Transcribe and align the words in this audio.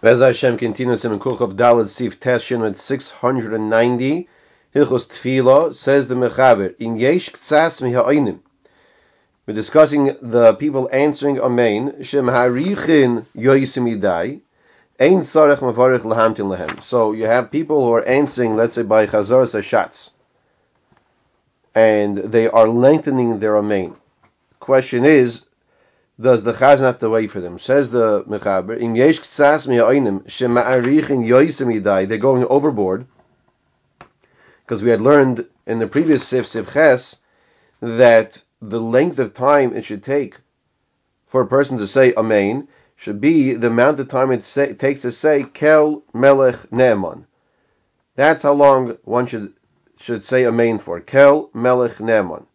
Bez 0.00 0.20
Hashem 0.20 0.58
continues 0.58 1.04
in 1.04 1.18
Kuchav 1.18 1.54
Dalet 1.54 1.88
Sif 1.88 2.20
Teshin 2.20 2.60
with 2.60 2.80
690. 2.80 4.28
Hilchos 4.74 5.06
Tfilo 5.06 5.74
says 5.74 6.08
the 6.08 6.14
Mechaber, 6.14 6.74
In 6.78 6.96
Yesh 6.96 7.30
Ktsas 7.30 7.80
Miha'oinim. 7.80 8.40
We're 9.46 9.54
discussing 9.54 10.16
the 10.20 10.54
people 10.54 10.88
answering 10.92 11.40
Amen. 11.40 12.02
Shem 12.02 12.26
Harichin 12.26 13.24
Yoisimidai. 13.36 14.40
Ein 14.98 15.20
Sarech 15.20 15.58
Mavarich 15.58 16.00
Lahamtin 16.00 16.48
Lehem. 16.48 16.82
So 16.82 17.12
you 17.12 17.26
have 17.26 17.52
people 17.52 17.84
who 17.84 17.92
are 17.92 18.04
answering, 18.04 18.56
let's 18.56 18.74
say, 18.74 18.82
by 18.82 19.06
Chazor 19.06 19.44
Sashatz. 19.44 20.10
And 21.74 22.18
they 22.18 22.48
are 22.48 22.68
lengthening 22.68 23.38
their 23.38 23.56
Amen. 23.56 23.94
Question 24.60 25.04
is, 25.04 25.43
does 26.20 26.42
the 26.44 26.52
chazan 26.52 26.82
have 26.82 27.00
to 27.00 27.10
wait 27.10 27.30
for 27.30 27.40
them? 27.40 27.58
Says 27.58 27.90
the 27.90 28.22
mechaber, 28.24 28.80
im 28.80 28.94
yesh 28.94 29.20
ktsas 29.20 29.66
mi'oinim 29.66 30.24
shema'arichin 30.24 31.26
yoisim 31.26 32.08
they're 32.08 32.18
going 32.18 32.44
overboard, 32.44 33.06
because 34.62 34.82
we 34.82 34.90
had 34.90 35.00
learned 35.00 35.46
in 35.66 35.80
the 35.80 35.86
previous 35.86 36.26
sif 36.26 36.46
sif 36.46 36.72
ches 36.72 37.20
that 37.80 38.42
the 38.62 38.80
length 38.80 39.18
of 39.18 39.34
time 39.34 39.76
it 39.76 39.84
should 39.84 40.02
take 40.02 40.38
for 41.26 41.42
a 41.42 41.46
person 41.46 41.78
to 41.78 41.86
say 41.86 42.14
amen 42.14 42.68
should 42.96 43.20
be 43.20 43.54
the 43.54 43.66
amount 43.66 43.98
of 43.98 44.06
time 44.08 44.30
it 44.30 44.44
say, 44.44 44.72
takes 44.74 45.02
to 45.02 45.10
say 45.10 45.42
kel 45.42 46.02
melech 46.12 46.70
ne'eman. 46.70 47.26
That's 48.14 48.44
how 48.44 48.52
long 48.52 48.96
one 49.02 49.26
should 49.26 49.52
should 49.98 50.22
say 50.22 50.46
amen 50.46 50.78
for 50.78 51.00
kel 51.00 51.50
melech 51.52 52.00
ne'eman 52.00 52.46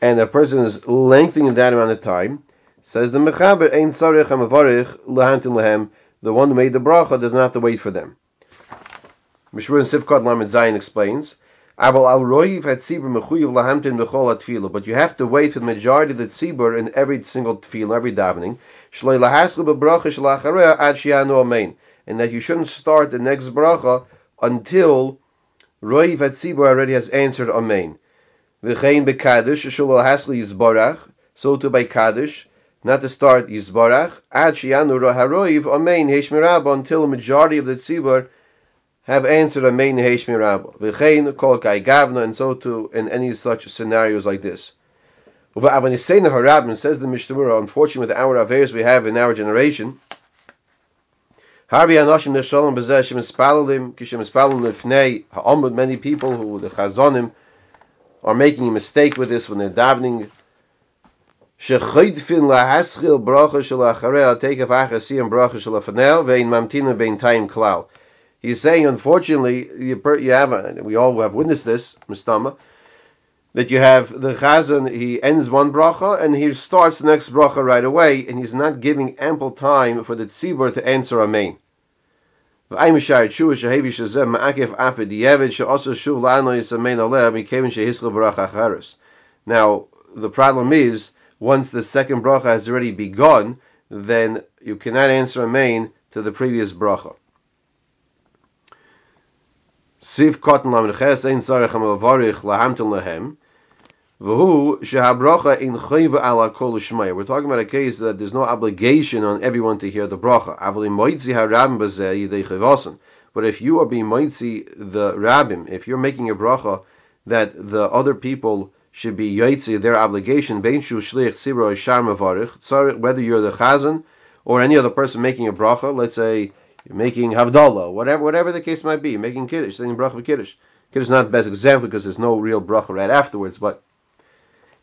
and 0.00 0.18
a 0.18 0.26
person 0.26 0.60
is 0.60 0.86
lengthening 0.86 1.54
that 1.54 1.72
amount 1.72 1.90
of 1.90 2.00
time, 2.00 2.42
says 2.80 3.12
the 3.12 3.18
Mechaber, 3.18 3.72
Ein 3.72 3.90
Sarich 3.90 4.24
HaMavarich 4.24 5.06
Lehantin 5.06 5.54
Lehem, 5.54 5.90
the 6.22 6.32
one 6.32 6.48
who 6.48 6.54
made 6.54 6.72
the 6.72 6.80
bracha 6.80 7.20
does 7.20 7.32
not 7.32 7.42
have 7.42 7.52
to 7.52 7.60
wait 7.60 7.80
for 7.80 7.90
them. 7.90 8.16
Mishmur 9.54 9.82
Sivkot 9.82 10.24
Lamed 10.24 10.48
Zayin 10.48 10.76
explains, 10.76 11.36
Abel 11.82 12.06
al 12.06 12.20
roiv 12.20 12.64
had 12.64 12.80
tzibur 12.80 13.10
mechuyev 13.10 13.52
lahamtin 13.52 13.98
b'chol 13.98 14.36
atfila, 14.36 14.70
but 14.70 14.86
you 14.86 14.94
have 14.94 15.16
to 15.16 15.26
wait 15.26 15.54
for 15.54 15.60
the 15.60 15.64
majority 15.64 16.12
of 16.12 16.18
the 16.18 16.26
tzibur 16.26 16.78
in 16.78 16.92
every 16.94 17.22
single 17.22 17.56
tefillah, 17.56 17.96
every 17.96 18.12
davening. 18.12 18.58
Shlei 18.92 19.18
lahaslu 19.18 19.78
shalachareh 19.78 20.78
ad 20.78 20.96
shianu 20.96 21.74
and 22.06 22.20
that 22.20 22.32
you 22.32 22.40
shouldn't 22.40 22.68
start 22.68 23.10
the 23.10 23.18
next 23.18 23.48
bracha 23.48 24.04
until 24.42 25.18
roiv 25.82 26.18
had 26.18 26.32
tzibur 26.32 26.68
already 26.68 26.92
has 26.92 27.08
answered 27.08 27.48
amen. 27.48 27.98
V'chein 28.62 29.06
bekadish 29.06 29.70
shul 29.70 29.88
hasli 29.88 30.42
yizbarach. 30.42 30.98
So 31.34 31.56
to 31.56 31.70
by 31.70 31.84
kaddish, 31.84 32.46
not 32.84 33.00
to 33.00 33.08
start 33.08 33.48
yizbarach. 33.48 34.12
Ad 34.30 34.54
sheyanu 34.54 35.00
haroiv 35.00 35.62
amein 35.62 36.08
heshmirab 36.08 36.70
until 36.70 37.04
a 37.04 37.08
majority 37.08 37.56
of 37.56 37.64
the 37.64 37.76
tzibur 37.76 38.26
have 39.04 39.24
answered 39.24 39.64
amein 39.64 39.94
heshmirab. 39.94 40.78
V'chein 40.78 41.34
kol 41.36 41.56
kai 41.56 41.80
gavna 41.80 42.22
and 42.22 42.36
so 42.36 42.52
to 42.52 42.90
in 42.92 43.08
any 43.08 43.32
such 43.32 43.66
scenarios 43.68 44.26
like 44.26 44.42
this. 44.42 44.72
Uva'avanisena 45.56 46.30
harabim 46.30 46.76
says 46.76 46.98
the 47.00 47.08
Mishnah. 47.08 47.58
Unfortunately, 47.58 48.08
with 48.08 48.16
our 48.16 48.36
affairs 48.36 48.74
we 48.74 48.82
have 48.82 49.06
in 49.06 49.16
our 49.16 49.32
generation. 49.32 49.98
Harbi 51.72 51.94
anoshim 51.94 52.32
neshalom 52.32 52.76
b'zeh 52.76 53.04
shem 53.04 53.16
espalalim 53.18 53.94
kishem 53.94 54.20
espalalim 54.20 54.60
lefnei 54.60 55.24
ha'omud 55.32 55.72
many 55.72 55.96
people 55.96 56.36
who 56.36 56.60
the 56.60 56.68
chazonim 56.68 57.32
are 58.22 58.34
making 58.34 58.68
a 58.68 58.70
mistake 58.70 59.16
with 59.16 59.28
this 59.28 59.48
when 59.48 59.58
they're 59.58 59.70
davening. 59.70 60.30
Lahaschil 61.58 63.22
bracha 63.22 63.62
bracha 65.28 66.24
vein 66.24 66.46
mamtina 66.48 67.48
klal. 67.48 67.86
He's 68.40 68.60
saying, 68.60 68.86
unfortunately, 68.86 69.68
you, 69.68 70.02
you 70.18 70.30
have, 70.30 70.78
we 70.82 70.96
all 70.96 71.20
have 71.20 71.34
witnessed 71.34 71.66
this, 71.66 71.94
Mustama, 72.08 72.56
that 73.52 73.70
you 73.70 73.78
have 73.78 74.08
the 74.08 74.32
chazan, 74.32 74.90
he 74.90 75.22
ends 75.22 75.50
one 75.50 75.72
bracha 75.72 76.22
and 76.22 76.34
he 76.34 76.54
starts 76.54 76.98
the 76.98 77.06
next 77.06 77.30
bracha 77.30 77.62
right 77.62 77.84
away, 77.84 78.26
and 78.26 78.38
he's 78.38 78.54
not 78.54 78.80
giving 78.80 79.18
ample 79.18 79.50
time 79.50 80.04
for 80.04 80.14
the 80.14 80.24
tzibur 80.24 80.72
to 80.72 80.86
answer 80.86 81.20
amen. 81.20 81.58
Now, 82.70 82.76
the 90.14 90.30
problem 90.30 90.72
is, 90.72 91.10
once 91.40 91.70
the 91.70 91.82
second 91.82 92.22
bracha 92.22 92.44
has 92.44 92.68
already 92.68 92.92
begun, 92.92 93.58
then 93.88 94.44
you 94.60 94.76
cannot 94.76 95.10
answer 95.10 95.42
amen 95.42 95.90
to 96.12 96.22
the 96.22 96.30
previous 96.30 96.72
bracha. 96.72 97.16
Siv 100.00 100.38
ein 101.24 101.42
lahamten 102.42 103.39
We're 104.22 104.76
talking 104.76 104.98
about 107.46 107.58
a 107.58 107.64
case 107.64 107.96
that 108.00 108.18
there's 108.18 108.34
no 108.34 108.42
obligation 108.42 109.24
on 109.24 109.42
everyone 109.42 109.78
to 109.78 109.90
hear 109.90 110.06
the 110.06 110.18
bracha. 110.18 110.58
But 113.32 113.44
if 113.46 113.62
you 113.62 113.80
are 113.80 113.86
being 113.86 114.04
moitzi 114.04 114.68
the 114.76 115.14
rabbim, 115.14 115.70
if 115.70 115.88
you're 115.88 115.96
making 115.96 116.28
a 116.28 116.34
bracha 116.34 116.82
that 117.28 117.54
the 117.54 117.84
other 117.84 118.14
people 118.14 118.74
should 118.90 119.16
be 119.16 119.34
yaitzi 119.34 119.80
their 119.80 119.98
obligation, 119.98 120.60
whether 120.60 120.76
you're 123.22 123.40
the 123.40 123.52
chazan 123.52 124.04
or 124.44 124.60
any 124.60 124.76
other 124.76 124.90
person 124.90 125.22
making 125.22 125.48
a 125.48 125.52
bracha, 125.54 125.96
let's 125.96 126.14
say 126.14 126.52
you're 126.84 126.94
making 126.94 127.30
havdalah, 127.30 127.90
whatever 127.90 128.22
whatever 128.22 128.52
the 128.52 128.60
case 128.60 128.84
might 128.84 129.00
be, 129.00 129.16
making 129.16 129.48
kiddush, 129.48 129.76
saying 129.76 129.96
bracha 129.96 130.22
kiddush. 130.22 130.56
Kiddush 130.92 131.06
is 131.06 131.10
not 131.10 131.22
the 131.22 131.30
best 131.30 131.48
example 131.48 131.88
because 131.88 132.04
there's 132.04 132.18
no 132.18 132.38
real 132.38 132.60
bracha 132.60 132.90
right 132.90 133.08
afterwards, 133.08 133.56
but 133.56 133.82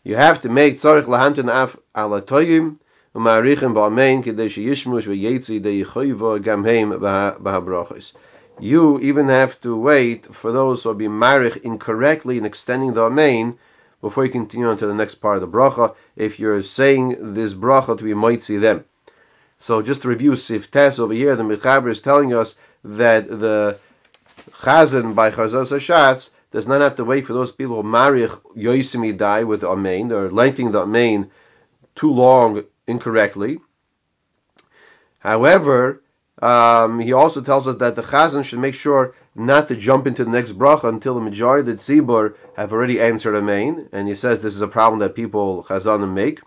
you 0.08 0.16
have 0.16 0.42
to 0.42 0.48
make 0.48 0.80
tzarich 0.80 1.04
lahantin 1.04 1.50
af 1.50 1.76
ala 1.94 2.22
toyim 2.22 2.78
u'ma'arichim 3.14 3.74
ba'amein 3.78 4.24
k'dei 4.24 4.48
sheyishmush 4.48 5.08
v'yetzi 5.12 5.62
de 5.62 5.84
yichoyva 5.84 6.40
gamheim 6.42 6.98
b'habrachos. 6.98 8.14
You 8.58 9.00
even 9.02 9.28
have 9.28 9.60
to 9.62 9.76
wait 9.76 10.26
for 10.34 10.54
those 10.54 10.84
who 10.84 10.92
are 10.92 10.94
being 10.94 11.12
marich 11.12 11.58
incorrectly 11.58 12.38
in 12.38 12.46
extending 12.46 12.94
the 12.94 13.02
amein 13.02 13.58
before 14.02 14.24
you 14.24 14.32
continue 14.32 14.70
on 14.70 14.78
to 14.78 14.88
the 14.88 14.94
next 14.94 15.16
part 15.16 15.36
of 15.36 15.42
the 15.42 15.58
bracha, 15.58 15.94
if 16.16 16.40
you're 16.40 16.64
saying 16.64 17.34
this 17.34 17.54
bracha 17.54 17.98
to 17.98 18.04
be 18.06 18.14
moitzi 18.14 18.62
them. 18.62 18.86
So 19.60 19.82
just 19.82 20.04
to 20.04 20.08
review 20.08 20.32
Siftes 20.38 21.00
over 21.00 21.14
here, 21.14 21.36
the 21.36 21.44
Mechaber 21.44 21.90
is 21.92 22.00
telling 22.00 22.34
us 22.34 22.56
that 22.86 23.28
the 23.28 23.78
Chazan 24.62 25.16
by 25.16 25.32
Chazos 25.32 25.76
Hashatz 25.76 26.30
does 26.52 26.68
not 26.68 26.82
have 26.82 26.96
to 26.96 27.04
wait 27.04 27.26
for 27.26 27.34
those 27.34 27.52
people 27.52 27.82
who 27.82 27.88
marry 27.88 28.22
Yoisimi 28.22 29.18
die 29.18 29.44
with 29.44 29.64
Amen, 29.64 30.12
or 30.12 30.32
lengthening 30.32 30.72
the 30.72 30.82
Amen 30.82 31.30
too 31.96 32.12
long 32.12 32.64
incorrectly. 32.86 33.60
However, 35.20 36.02
um, 36.42 37.00
he 37.00 37.14
also 37.14 37.42
tells 37.42 37.68
us 37.68 37.78
that 37.78 37.96
the 37.96 38.04
Chazan 38.04 38.46
should 38.46 38.60
make 38.60 38.76
sure 38.76 39.16
not 39.36 39.68
to 39.68 39.76
jump 39.76 40.08
into 40.08 40.24
the 40.24 40.32
next 40.32 40.52
bracha 40.52 40.88
until 40.88 41.16
the 41.16 41.22
majority 41.22 41.70
of 41.70 41.78
the 41.78 41.84
tzibur 41.84 42.36
have 42.56 42.72
already 42.72 43.02
answered 43.02 43.36
Amen, 43.36 43.90
and 43.92 44.08
he 44.08 44.16
says 44.16 44.42
this 44.42 44.56
is 44.56 44.62
a 44.62 44.68
problem 44.68 45.00
that 45.00 45.16
people 45.16 45.66
Chazanim 45.68 46.14
make. 46.14 46.40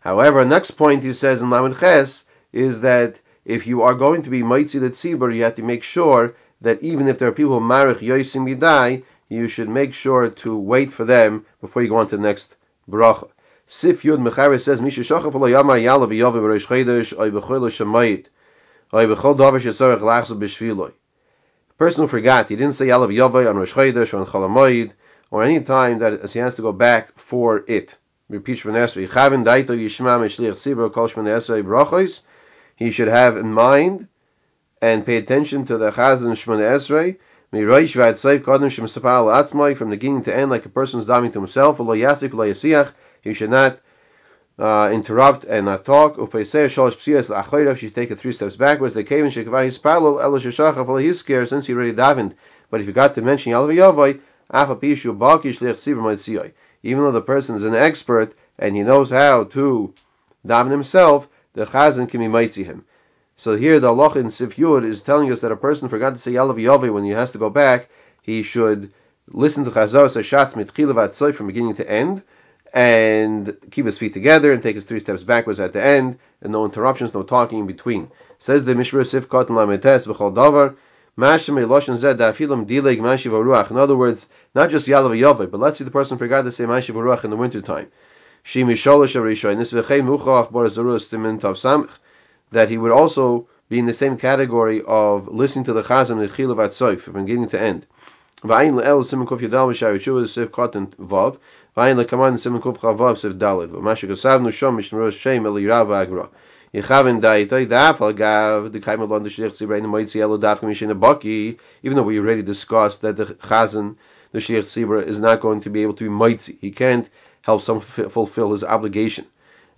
However, 0.00 0.44
next 0.44 0.72
point 0.72 1.02
he 1.02 1.12
says 1.12 1.42
in 1.42 1.50
Lamed 1.50 1.78
Ches 1.78 2.24
is 2.52 2.80
that 2.80 3.20
if 3.44 3.66
you 3.66 3.82
are 3.82 3.94
going 3.94 4.22
to 4.22 4.30
be 4.30 4.42
Maitzi 4.42 4.80
the 4.80 4.90
tzibur, 4.90 5.34
you 5.34 5.42
have 5.42 5.56
to 5.56 5.62
make 5.62 5.82
sure 5.82 6.34
that 6.60 6.82
even 6.82 7.08
if 7.08 7.18
there 7.18 7.28
are 7.28 7.32
people 7.32 7.58
who 7.58 7.66
marich 7.66 7.98
yosim 7.98 8.52
yidai, 8.52 9.04
you 9.28 9.48
should 9.48 9.68
make 9.68 9.94
sure 9.94 10.30
to 10.30 10.56
wait 10.56 10.90
for 10.90 11.04
them 11.04 11.44
before 11.60 11.82
you 11.82 11.88
go 11.88 11.96
on 11.96 12.08
to 12.08 12.16
the 12.16 12.22
next 12.22 12.56
bracha. 12.88 13.28
Sif 13.66 14.02
Yud 14.02 14.18
Mechaber 14.18 14.58
says, 14.60 14.80
Misha 14.80 15.02
Shachaf 15.02 15.34
Lo 15.34 15.46
Yamar 15.46 15.78
Yala 15.78 16.08
B'Yovim 16.08 16.48
Rosh 16.48 16.66
Chodesh 16.66 17.18
Oy 17.18 17.30
B'Chol 17.30 17.68
Shemayit 17.68 18.26
Oy 18.94 19.04
B'Chol 19.04 19.36
Davar 19.36 19.60
Shetzorech 19.60 20.00
Lachzul 20.00 20.38
B'Shviloi. 20.38 20.92
person 21.76 22.04
who 22.04 22.08
forgot, 22.08 22.48
he 22.48 22.56
didn't 22.56 22.72
say 22.72 22.86
Yalav 22.86 23.12
Yovai 23.14 23.48
on 23.48 23.58
Rosh 23.58 23.74
Chodesh 23.74 24.14
or 24.14 24.20
on 24.20 24.26
Cholamoid, 24.26 24.92
or 25.30 25.42
any 25.42 25.60
time 25.60 25.98
that 25.98 26.30
he 26.30 26.38
has 26.38 26.56
to 26.56 26.62
go 26.62 26.72
back 26.72 27.18
for 27.18 27.62
it. 27.68 27.98
Repeat 28.30 28.56
Shemon 28.56 28.74
Esrei. 28.74 29.06
Chavin 29.06 29.44
Daito 29.44 29.76
Yishma 29.76 30.18
Mishliach 30.18 30.54
Tzibur 30.54 30.90
Kol 30.90 31.08
Shemon 31.08 31.26
Esrei 31.26 31.62
Brachos. 31.62 32.22
He 32.74 32.90
should 32.90 33.08
have 33.08 33.36
in 33.36 33.52
mind 33.52 34.08
and 34.80 35.04
pay 35.04 35.16
attention 35.16 35.64
to 35.66 35.78
the 35.78 35.90
Chazan 35.90 36.32
Shemona 36.32 36.76
Esrei. 36.76 37.18
From 37.50 37.60
the 39.90 39.96
beginning 39.96 40.22
to 40.24 40.36
end, 40.36 40.50
like 40.50 40.66
a 40.66 40.68
person 40.68 41.00
is 41.00 41.06
diving 41.06 41.32
to 41.32 41.38
himself. 41.38 41.78
He 41.78 43.32
should 43.32 43.50
not 43.50 43.78
uh, 44.58 44.90
interrupt 44.92 45.44
and 45.44 45.64
not 45.64 45.84
talk. 45.86 46.16
Upeisei 46.16 46.66
shalosh. 46.66 46.98
She 47.78 47.86
should 47.86 47.94
take 47.94 48.10
it 48.10 48.18
three 48.18 48.32
steps 48.32 48.56
backwards. 48.56 48.92
The 48.92 49.04
kaven 49.04 49.30
hisker 51.02 51.48
since 51.48 51.66
he 51.66 51.72
already 51.72 51.92
davened. 51.94 52.34
But 52.70 52.80
if 52.80 52.86
you 52.86 52.92
got 52.92 53.14
to 53.14 53.22
mention 53.22 53.52
Even 56.82 57.04
though 57.04 57.12
the 57.12 57.22
person 57.22 57.56
is 57.56 57.64
an 57.64 57.74
expert 57.74 58.34
and 58.58 58.76
he 58.76 58.82
knows 58.82 59.10
how 59.10 59.44
to 59.44 59.94
daven 60.46 60.70
himself, 60.70 61.28
the 61.54 61.64
chazan 61.64 62.10
can 62.10 62.20
be 62.20 62.28
mitzi 62.28 62.64
him. 62.64 62.84
So 63.40 63.56
here 63.56 63.78
the 63.78 63.86
Allah 63.86 64.18
in 64.18 64.32
Sif 64.32 64.56
Yud 64.56 64.84
is 64.84 65.00
telling 65.00 65.30
us 65.30 65.42
that 65.42 65.52
a 65.52 65.56
person 65.56 65.88
forgot 65.88 66.14
to 66.14 66.18
say 66.18 66.32
Yalav 66.32 66.56
Yaveh 66.56 66.92
when 66.92 67.04
he 67.04 67.10
has 67.10 67.30
to 67.30 67.38
go 67.38 67.48
back, 67.48 67.88
he 68.20 68.42
should 68.42 68.90
listen 69.28 69.64
to 69.64 69.70
Chazar 69.70 70.06
Sashatz 70.06 70.54
Mitchilavat 70.54 71.34
from 71.36 71.46
beginning 71.46 71.74
to 71.74 71.88
end, 71.88 72.24
and 72.74 73.56
keep 73.70 73.86
his 73.86 73.96
feet 73.96 74.12
together 74.12 74.50
and 74.50 74.60
take 74.60 74.74
his 74.74 74.86
three 74.86 74.98
steps 74.98 75.22
backwards 75.22 75.60
at 75.60 75.70
the 75.70 75.80
end, 75.80 76.18
and 76.42 76.50
no 76.50 76.64
interruptions, 76.64 77.14
no 77.14 77.22
talking 77.22 77.60
in 77.60 77.68
between. 77.68 78.10
Says 78.40 78.64
the 78.64 78.74
Mishra 78.74 79.04
Sif 79.04 79.28
Katan 79.28 79.50
Lametes 79.50 80.08
B'chol 80.08 80.34
Davar, 80.34 80.74
in 83.70 83.76
other 83.78 83.96
words, 83.96 84.26
not 84.54 84.70
just 84.70 84.88
Yalav 84.88 85.16
Yaveh, 85.16 85.48
but 85.48 85.60
let's 85.60 85.78
say 85.78 85.84
the 85.84 85.92
person 85.92 86.18
forgot 86.18 86.42
to 86.42 86.50
say 86.50 86.64
Mashiv 86.64 87.24
in 87.24 87.30
the 87.30 87.36
winter 87.36 87.62
time. 87.62 87.86
That 92.50 92.70
he 92.70 92.78
would 92.78 92.92
also 92.92 93.46
be 93.68 93.78
in 93.78 93.86
the 93.86 93.92
same 93.92 94.16
category 94.16 94.82
of 94.86 95.28
listening 95.28 95.66
to 95.66 95.74
the 95.74 95.82
chazan 95.82 96.16
Chazam 96.16 96.28
Nechilav 96.28 96.56
Atzoif 96.56 97.00
from 97.00 97.24
beginning 97.24 97.48
to 97.50 97.60
end. 97.60 97.86
V'ayin 98.42 98.74
le'el 98.74 99.02
simen 99.02 99.26
kuf 99.26 99.40
yadal 99.40 99.68
v'shar 99.68 99.94
yeshuva 99.94 100.26
sif 100.26 100.50
katan 100.50 100.94
vav. 100.96 101.36
V'ayin 101.76 101.96
le'kaman 101.96 102.34
simen 102.34 102.62
kuf 102.62 102.78
chavav 102.78 103.18
sif 103.18 103.34
dalid. 103.34 103.68
V'mashu 103.68 104.08
kasavnu 104.08 104.48
shom 104.48 104.78
mishmur 104.78 105.12
shem 105.12 105.44
el 105.44 105.54
yirav 105.54 105.94
agra. 105.94 106.30
Yechavin 106.72 107.20
daitay 107.20 107.66
daf 107.66 108.00
al 108.00 108.14
gav 108.14 108.70
moitzi 108.70 110.20
elo 110.20 110.38
daf 110.38 110.60
mishin 110.60 110.98
baki. 110.98 111.58
Even 111.82 111.96
though 111.96 112.02
we 112.02 112.18
already 112.18 112.42
discussed 112.42 113.02
that 113.02 113.16
the 113.16 113.26
chazan 113.26 113.96
the 114.32 114.38
shlich 114.38 114.62
tzibra 114.62 115.06
is 115.06 115.20
not 115.20 115.40
going 115.40 115.60
to 115.60 115.68
be 115.68 115.82
able 115.82 115.94
to 115.94 116.04
be 116.04 116.10
moitzi. 116.10 116.56
He 116.60 116.70
can't 116.70 117.08
help 117.42 117.60
someone 117.60 117.84
fulfill 117.84 118.52
his 118.52 118.64
obligation. 118.64 119.26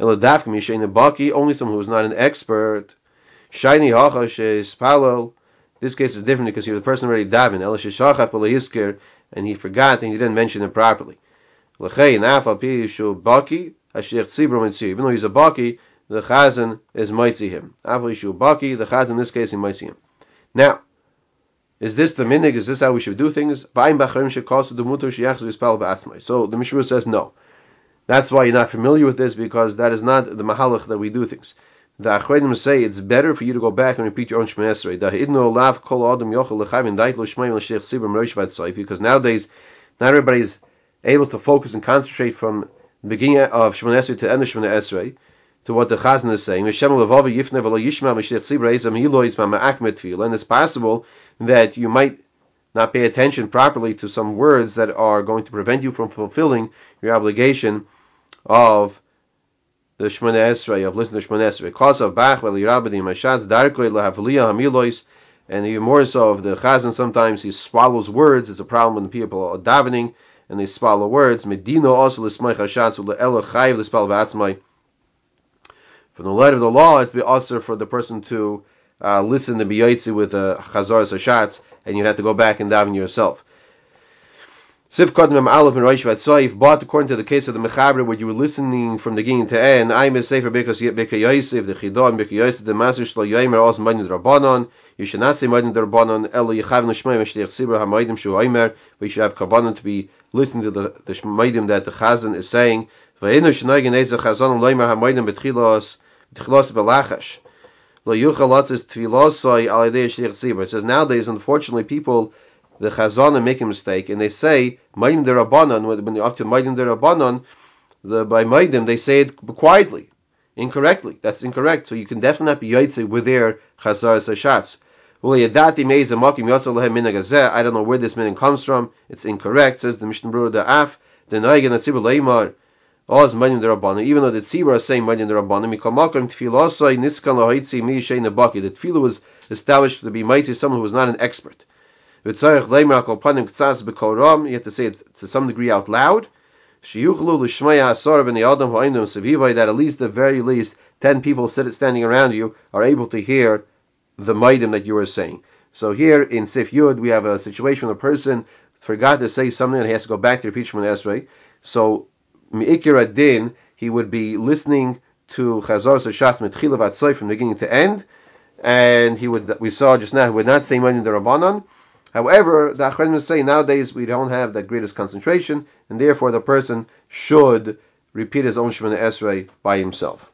Elo 0.00 0.16
daf 0.16 0.44
mishin 0.44 0.92
baki 0.92 1.30
only 1.30 1.54
someone 1.54 1.76
who 1.76 1.80
is 1.80 1.88
not 1.88 2.04
an 2.04 2.14
expert. 2.16 2.88
Shiny 3.50 3.90
hacha 3.90 4.26
shespalel 4.26 5.34
this 5.80 5.94
case 5.94 6.14
is 6.14 6.22
different 6.22 6.50
because 6.50 6.66
he 6.66 6.72
was 6.72 6.80
a 6.80 6.84
person 6.84 7.08
already 7.08 7.24
daven, 7.24 7.62
and 9.32 9.46
he 9.46 9.54
forgot 9.54 10.02
and 10.02 10.12
he 10.12 10.18
didn't 10.18 10.34
mention 10.34 10.60
it 10.62 10.74
properly. 10.74 11.16
Even 11.80 12.20
though 12.20 12.58
he's 15.10 15.24
a 15.24 15.30
baki, 15.30 15.78
the 16.08 16.20
chazan 16.20 16.80
is 16.92 17.10
mitzi 17.10 17.48
him. 17.48 17.72
baki, 17.84 18.76
the 18.76 18.84
chazan 18.84 19.10
in 19.10 19.16
this 19.16 19.30
case 19.30 19.54
is 19.54 19.58
mitzi 19.58 19.86
him. 19.86 19.96
Now, 20.54 20.80
is 21.78 21.94
this 21.96 22.12
the 22.12 22.24
minig? 22.24 22.56
Is 22.56 22.66
this 22.66 22.80
how 22.80 22.92
we 22.92 23.00
should 23.00 23.16
do 23.16 23.30
things? 23.30 23.62
So 23.62 23.68
the 26.46 26.56
Mishra 26.58 26.84
says 26.84 27.06
no. 27.06 27.32
That's 28.06 28.32
why 28.32 28.44
you're 28.44 28.54
not 28.54 28.70
familiar 28.70 29.06
with 29.06 29.16
this 29.16 29.34
because 29.34 29.76
that 29.76 29.92
is 29.92 30.02
not 30.02 30.26
the 30.26 30.44
mahalach 30.44 30.86
that 30.86 30.98
we 30.98 31.10
do 31.10 31.26
things 31.26 31.54
the 32.00 32.18
Achronim 32.18 32.56
say 32.56 32.82
it's 32.82 32.98
better 32.98 33.34
for 33.34 33.44
you 33.44 33.52
to 33.52 33.60
go 33.60 33.70
back 33.70 33.98
and 33.98 34.06
repeat 34.06 34.30
your 34.30 34.40
own 34.40 34.46
Shema 34.46 34.68
Esrei. 34.68 34.98
Because 38.74 39.00
nowadays, 39.02 39.48
not 40.00 40.08
everybody 40.08 40.40
is 40.40 40.58
able 41.04 41.26
to 41.26 41.38
focus 41.38 41.74
and 41.74 41.82
concentrate 41.82 42.30
from 42.30 42.70
the 43.02 43.08
beginning 43.10 43.40
of 43.40 43.76
Shema 43.76 43.92
Esrei 43.92 44.18
to 44.18 44.26
the 44.26 44.32
end 44.32 44.40
of 44.40 44.48
Shema 44.48 44.68
Esrei 44.68 45.16
to 45.66 45.74
what 45.74 45.90
the 45.90 45.96
Chazan 45.96 46.32
is 46.32 46.42
saying. 46.42 46.62
And 46.62 46.68
it's 50.34 50.44
possible 50.44 51.04
that 51.40 51.76
you 51.76 51.88
might 51.90 52.18
not 52.74 52.92
pay 52.92 53.04
attention 53.04 53.48
properly 53.48 53.94
to 53.94 54.08
some 54.08 54.36
words 54.36 54.74
that 54.76 54.90
are 54.90 55.22
going 55.22 55.44
to 55.44 55.50
prevent 55.50 55.82
you 55.82 55.90
from 55.90 56.08
fulfilling 56.08 56.70
your 57.02 57.14
obligation 57.14 57.86
of 58.46 59.00
the 59.98 60.06
Shemona 60.06 60.52
Esrei, 60.52 60.86
of 60.86 60.96
listening 60.96 61.20
to 61.20 61.28
Shemona 61.28 61.48
Esrei. 61.48 61.64
Because 61.64 62.00
of 62.00 62.14
Bach, 62.14 62.40
Veli 62.40 62.62
Rabbadim, 62.62 63.02
Mashatz, 63.02 63.46
Darkoi, 63.46 63.90
Lahavliya, 63.90 64.50
Hamilois, 64.50 65.04
and 65.48 65.66
even 65.66 65.82
more 65.82 66.06
so 66.06 66.30
of 66.30 66.42
the 66.42 66.56
Chazan, 66.56 66.94
sometimes 66.94 67.42
he 67.42 67.50
swallows 67.50 68.08
words. 68.08 68.48
It's 68.48 68.60
a 68.60 68.64
problem 68.64 69.02
when 69.02 69.10
people 69.10 69.44
are 69.48 69.58
davening 69.58 70.14
and 70.48 70.58
they 70.58 70.66
swallow 70.66 71.06
words. 71.06 71.44
Medino 71.44 71.94
also 71.94 72.22
l'smay 72.22 72.54
chashatz 72.54 72.98
u'le'elo 72.98 73.42
chayiv 73.42 73.78
l'spal 73.78 74.08
v'atzmai. 74.08 74.58
From 76.14 76.24
the 76.24 76.32
light 76.32 76.54
of 76.54 76.60
the 76.60 76.70
law, 76.70 77.00
it'd 77.00 77.14
be 77.14 77.22
also 77.22 77.60
for 77.60 77.76
the 77.76 77.86
person 77.86 78.20
to 78.22 78.64
uh, 79.02 79.22
listen 79.22 79.58
to 79.58 79.64
biyotzi 79.64 80.14
with 80.14 80.34
a 80.34 80.56
chazar 80.72 81.02
sashatz, 81.02 81.62
and 81.84 81.96
you'd 81.96 82.06
have 82.06 82.16
to 82.16 82.22
go 82.22 82.34
back 82.34 82.60
and 82.60 82.70
daven 82.70 82.94
yourself. 82.94 83.44
Sif 84.92 85.14
Kodmem 85.14 85.48
Aleph 85.48 85.76
and 85.76 85.84
Rosh 85.84 86.04
Vatsoif, 86.04 86.58
but 86.58 86.82
according 86.82 87.06
to 87.06 87.14
the 87.14 87.22
case 87.22 87.46
of 87.46 87.54
the 87.54 87.60
Mechaber, 87.60 88.04
where 88.04 88.18
you 88.18 88.26
were 88.26 88.32
listening 88.32 88.98
from 88.98 89.14
the 89.14 89.22
beginning 89.22 89.46
to 89.46 89.60
end, 89.60 89.92
I'm 89.92 90.16
a 90.16 90.22
safer 90.24 90.50
because 90.50 90.80
Birkei 90.80 91.20
Yosef, 91.20 91.64
the 91.64 91.74
Chidah, 91.74 92.08
and 92.08 92.18
Bika 92.18 92.32
Yosef, 92.32 92.64
the 92.64 92.74
Master 92.74 93.04
Shlo 93.04 93.24
Yoimer, 93.24 93.62
also 93.62 93.84
Madin 93.84 94.08
Rabbanon. 94.08 94.68
You 94.96 95.06
should 95.06 95.20
not 95.20 95.38
say 95.38 95.46
Madin 95.46 95.72
Rabbanon, 95.72 96.30
Elo 96.32 96.52
Yechav 96.52 96.84
Nishmai, 96.84 97.20
Meshdech 97.20 97.46
Sibra 97.46 97.78
HaMaidim 97.78 98.18
Shu 98.18 98.32
Oimer, 98.32 98.74
but 98.98 99.06
you 99.06 99.10
should 99.10 99.22
have 99.22 99.36
Kavanon 99.36 99.76
to 99.76 99.84
be 99.84 100.10
listening 100.32 100.64
to 100.64 100.72
the, 100.72 100.94
the 101.06 101.12
Shmaidim 101.12 101.68
that 101.68 101.84
the 101.84 101.92
Chazan 101.92 102.34
is 102.34 102.48
saying. 102.48 102.88
Va'inu 103.22 103.50
Shnoigin 103.50 103.94
Eza 103.94 104.18
Chazan 104.18 104.58
Loimer 104.58 104.92
HaMaidim 104.92 105.30
Betchilos, 105.30 105.98
Betchilos 106.34 106.72
Belachash. 106.72 107.38
It 108.06 108.30
says 110.70 110.84
nowadays, 110.84 111.28
unfortunately, 111.28 111.84
people 111.84 112.32
the 112.78 112.88
Chazanim 112.88 113.44
make 113.44 113.60
a 113.60 113.66
mistake 113.66 114.08
and 114.08 114.18
they 114.18 114.30
say 114.30 114.80
Maidim 114.96 115.26
Rabbanon 115.26 115.84
when 115.84 115.98
to 116.36 116.44
Maidim 116.46 116.76
Rabbanon, 116.76 117.44
the 118.02 118.24
by 118.24 118.44
Maidim 118.44 118.86
they 118.86 118.96
say 118.96 119.20
it 119.20 119.36
quietly, 119.36 120.08
incorrectly. 120.56 121.18
That's 121.20 121.42
incorrect. 121.42 121.88
So 121.88 121.94
you 121.94 122.06
can 122.06 122.20
definitely 122.20 122.52
not 122.52 122.60
be 122.60 122.70
Yaitse 122.70 123.06
with 123.06 123.26
their 123.26 123.60
Chazar 123.82 124.18
Sashatz. 124.18 124.78
I 127.52 127.62
don't 127.62 127.74
know 127.74 127.82
where 127.82 127.98
this 127.98 128.16
meaning 128.16 128.34
comes 128.34 128.64
from. 128.64 128.90
It's 129.10 129.26
incorrect. 129.26 129.82
Says 129.82 129.98
the 129.98 130.06
Mishnah 130.06 130.30
Berurah 130.30 130.52
the 130.52 130.80
Af 130.80 130.98
the. 131.28 132.54
Oz 133.10 133.34
Maidim 133.34 133.60
Rabbanon. 133.60 134.04
Even 134.04 134.22
though 134.22 134.30
the 134.30 134.40
Tzibur 134.40 134.76
is 134.76 134.84
saying 134.84 135.02
Maidim 135.02 135.28
Rabbanon, 135.28 135.76
Mikamakam 135.76 136.28
Tfilosai 136.28 136.96
Niskan 136.96 137.34
Lahaitzi 137.34 137.82
Mi 137.82 137.98
Shein 137.98 138.24
Nabaki. 138.24 138.62
The 138.62 138.70
Tefillah 138.70 139.00
was 139.00 139.20
established 139.50 140.02
to 140.02 140.12
be 140.12 140.22
mighty 140.22 140.54
someone 140.54 140.78
who 140.78 140.84
was 140.84 140.94
not 140.94 141.08
an 141.08 141.16
expert. 141.18 141.64
You 142.22 142.28
have 142.32 142.38
to 142.38 142.46
say 144.70 144.86
it 144.86 145.02
to 145.18 145.26
some 145.26 145.48
degree 145.48 145.72
out 145.72 145.88
loud. 145.88 146.28
That 146.82 146.94
at 149.68 149.74
least 149.74 149.98
the 149.98 150.08
very 150.08 150.42
least 150.42 150.76
ten 151.00 151.20
people 151.20 151.48
standing 151.48 152.04
around 152.04 152.32
you 152.32 152.54
are 152.72 152.84
able 152.84 153.08
to 153.08 153.20
hear 153.20 153.64
the 154.18 154.34
maidim 154.34 154.70
that 154.70 154.86
you 154.86 154.96
are 154.98 155.06
saying. 155.06 155.42
So 155.72 155.90
here 155.92 156.22
in 156.22 156.46
Sif 156.46 156.70
Yud 156.70 157.00
we 157.00 157.08
have 157.08 157.26
a 157.26 157.40
situation 157.40 157.88
where 157.88 157.96
a 157.96 157.98
person 157.98 158.44
forgot 158.74 159.18
to 159.18 159.28
say 159.28 159.50
something 159.50 159.80
and 159.80 159.88
he 159.88 159.94
has 159.94 160.02
to 160.02 160.08
go 160.08 160.16
back 160.16 160.42
to 160.42 160.48
repeat 160.48 160.66
Shemon 160.66 160.84
Esrei. 160.84 161.26
So 161.62 162.06
Me'ikir 162.52 163.06
Din 163.14 163.54
he 163.76 163.88
would 163.88 164.10
be 164.10 164.36
listening 164.36 165.00
to 165.28 165.62
Chazar 165.64 165.98
Sashatz 166.00 166.40
Metchilav 166.40 167.16
from 167.16 167.28
beginning 167.28 167.56
to 167.56 167.72
end, 167.72 168.04
and 168.62 169.16
he 169.16 169.28
would 169.28 169.60
we 169.60 169.70
saw 169.70 169.96
just 169.96 170.12
now 170.12 170.24
he 170.24 170.30
would 170.30 170.46
not 170.46 170.64
say 170.64 170.78
Maidim 170.78 171.04
the 171.04 171.10
Rabbanon. 171.10 171.62
However, 172.12 172.74
the 172.74 172.90
Achronim 172.90 173.20
say 173.20 173.42
nowadays 173.42 173.94
we 173.94 174.04
don't 174.04 174.30
have 174.30 174.52
that 174.54 174.66
greatest 174.66 174.96
concentration, 174.96 175.66
and 175.88 176.00
therefore 176.00 176.32
the 176.32 176.40
person 176.40 176.86
should 177.08 177.78
repeat 178.12 178.44
his 178.44 178.58
own 178.58 178.70
Shemana 178.70 178.98
Esrei 178.98 179.48
by 179.62 179.78
himself. 179.78 180.30